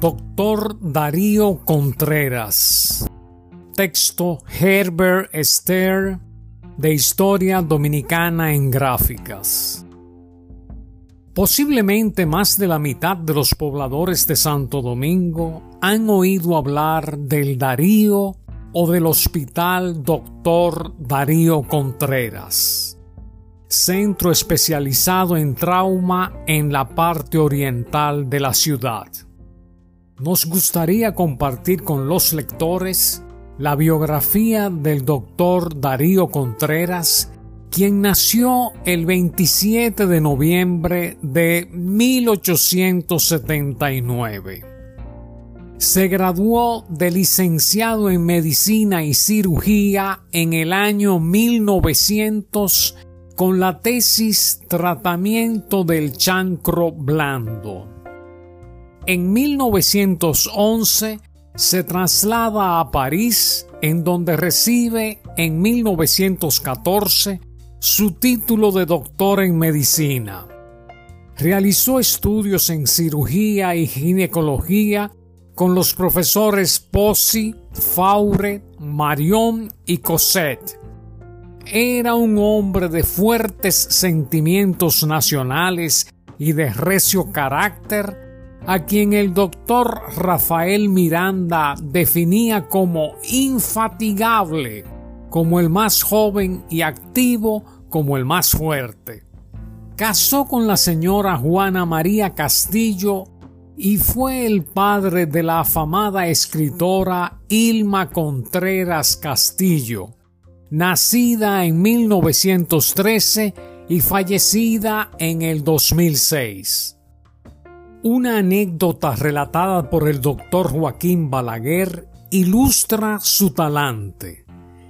[0.00, 3.04] Doctor Darío Contreras.
[3.74, 6.20] Texto Herbert Esther
[6.76, 9.84] de Historia Dominicana en Gráficas.
[11.34, 17.58] Posiblemente más de la mitad de los pobladores de Santo Domingo han oído hablar del
[17.58, 18.36] Darío
[18.72, 22.96] o del Hospital Doctor Darío Contreras,
[23.66, 29.08] centro especializado en trauma en la parte oriental de la ciudad.
[30.20, 33.22] Nos gustaría compartir con los lectores
[33.56, 37.30] la biografía del doctor Darío Contreras,
[37.70, 44.64] quien nació el 27 de noviembre de 1879.
[45.76, 52.96] Se graduó de licenciado en medicina y cirugía en el año 1900
[53.36, 57.97] con la tesis Tratamiento del chancro blando.
[59.08, 61.18] En 1911
[61.54, 67.40] se traslada a París, en donde recibe en 1914
[67.80, 70.46] su título de doctor en medicina.
[71.38, 75.10] Realizó estudios en cirugía y ginecología
[75.54, 80.78] con los profesores Pozzi, Faure, Marion y Cosette.
[81.64, 88.27] Era un hombre de fuertes sentimientos nacionales y de recio carácter
[88.68, 94.84] a quien el doctor Rafael Miranda definía como infatigable,
[95.30, 99.24] como el más joven y activo como el más fuerte.
[99.96, 103.24] Casó con la señora Juana María Castillo
[103.74, 110.10] y fue el padre de la afamada escritora Ilma Contreras Castillo,
[110.68, 113.54] nacida en 1913
[113.88, 116.97] y fallecida en el 2006.
[118.04, 124.44] Una anécdota relatada por el doctor Joaquín Balaguer ilustra su talante.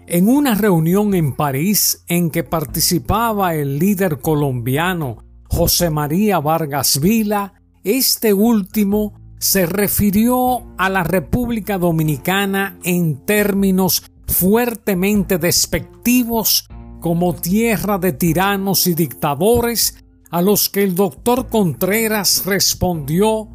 [0.07, 7.55] En una reunión en París en que participaba el líder colombiano José María Vargas Vila,
[7.83, 16.69] este último se refirió a la República Dominicana en términos fuertemente despectivos
[17.01, 23.49] como tierra de tiranos y dictadores a los que el doctor Contreras respondió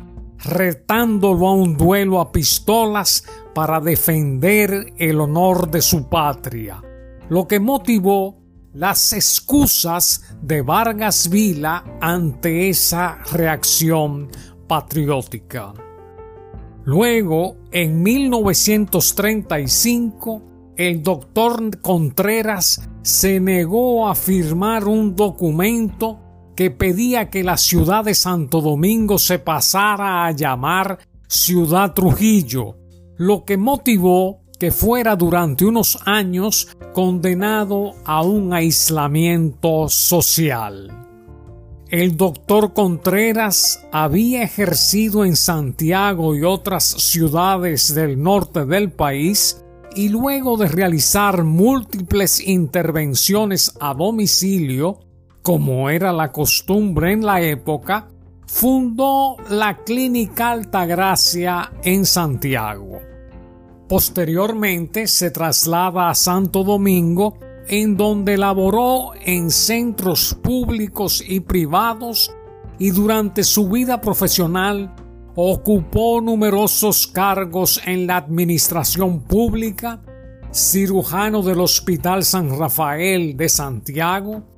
[0.44, 3.24] retándolo a un duelo a pistolas
[3.54, 6.82] para defender el honor de su patria,
[7.30, 8.42] lo que motivó
[8.74, 14.30] las excusas de Vargas Vila ante esa reacción
[14.68, 15.74] patriótica.
[16.86, 20.42] Luego, en 1935,
[20.76, 26.23] el doctor Contreras se negó a firmar un documento
[26.56, 32.78] que pedía que la ciudad de Santo Domingo se pasara a llamar Ciudad Trujillo,
[33.18, 41.04] lo que motivó que fuera durante unos años condenado a un aislamiento social.
[41.90, 49.64] El doctor Contreras había ejercido en Santiago y otras ciudades del norte del país
[49.96, 55.02] y luego de realizar múltiples intervenciones a domicilio,
[55.44, 58.08] como era la costumbre en la época,
[58.48, 63.02] fundó la Clínica Altagracia en Santiago.
[63.90, 67.38] Posteriormente se traslada a Santo Domingo,
[67.68, 72.34] en donde laboró en centros públicos y privados
[72.80, 74.96] y durante su vida profesional
[75.36, 80.02] ocupó numerosos cargos en la administración pública,
[80.54, 84.53] cirujano del Hospital San Rafael de Santiago,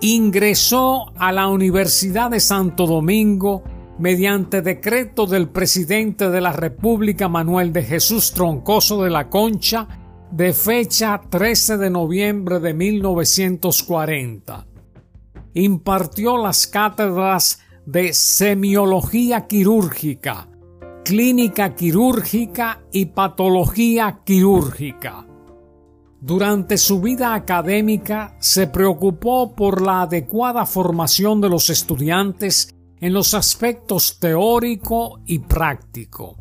[0.00, 3.62] Ingresó a la Universidad de Santo Domingo
[3.98, 9.86] mediante decreto del presidente de la República Manuel de Jesús Troncoso de la Concha
[10.30, 14.66] de fecha 13 de noviembre de 1940.
[15.54, 20.48] Impartió las cátedras de semiología quirúrgica,
[21.04, 25.26] clínica quirúrgica y patología quirúrgica.
[26.26, 33.34] Durante su vida académica se preocupó por la adecuada formación de los estudiantes en los
[33.34, 36.38] aspectos teórico y práctico.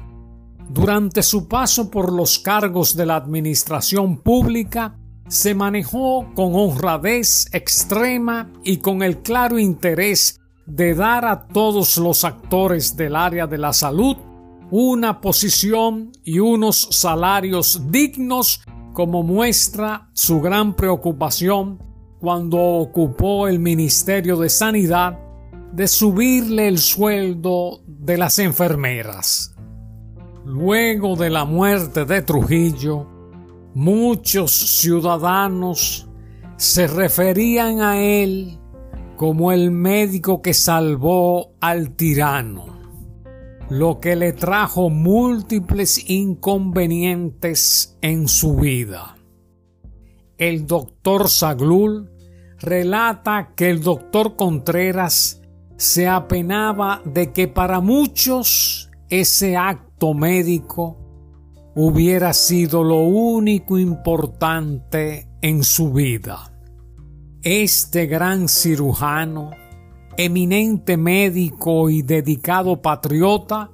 [0.69, 4.97] Durante su paso por los cargos de la administración pública,
[5.27, 12.23] se manejó con honradez extrema y con el claro interés de dar a todos los
[12.23, 14.15] actores del área de la salud
[14.75, 18.63] una posición y unos salarios dignos
[18.93, 21.79] como muestra su gran preocupación
[22.19, 25.19] cuando ocupó el Ministerio de Sanidad
[25.73, 29.55] de subirle el sueldo de las enfermeras.
[30.45, 33.07] Luego de la muerte de Trujillo,
[33.73, 36.07] muchos ciudadanos
[36.55, 38.59] se referían a él
[39.15, 42.72] como el médico que salvó al tirano
[43.69, 49.17] lo que le trajo múltiples inconvenientes en su vida.
[50.37, 52.11] El doctor Saglul
[52.59, 55.41] relata que el doctor Contreras
[55.77, 60.97] se apenaba de que para muchos ese acto médico
[61.75, 66.51] hubiera sido lo único importante en su vida.
[67.41, 69.51] Este gran cirujano
[70.17, 73.71] eminente médico y dedicado patriota,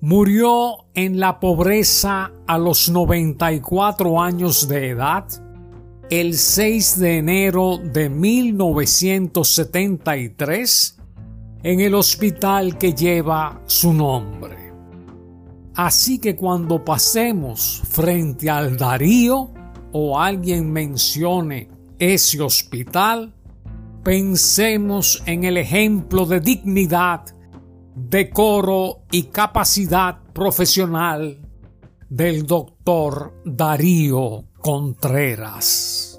[0.00, 5.24] murió en la pobreza a los 94 años de edad
[6.10, 10.98] el 6 de enero de 1973
[11.62, 14.62] en el hospital que lleva su nombre.
[15.74, 19.50] Así que cuando pasemos frente al Darío
[19.92, 23.32] o alguien mencione ese hospital,
[24.02, 27.24] pensemos en el ejemplo de dignidad,
[27.94, 31.38] decoro y capacidad profesional
[32.08, 36.11] del doctor Darío Contreras.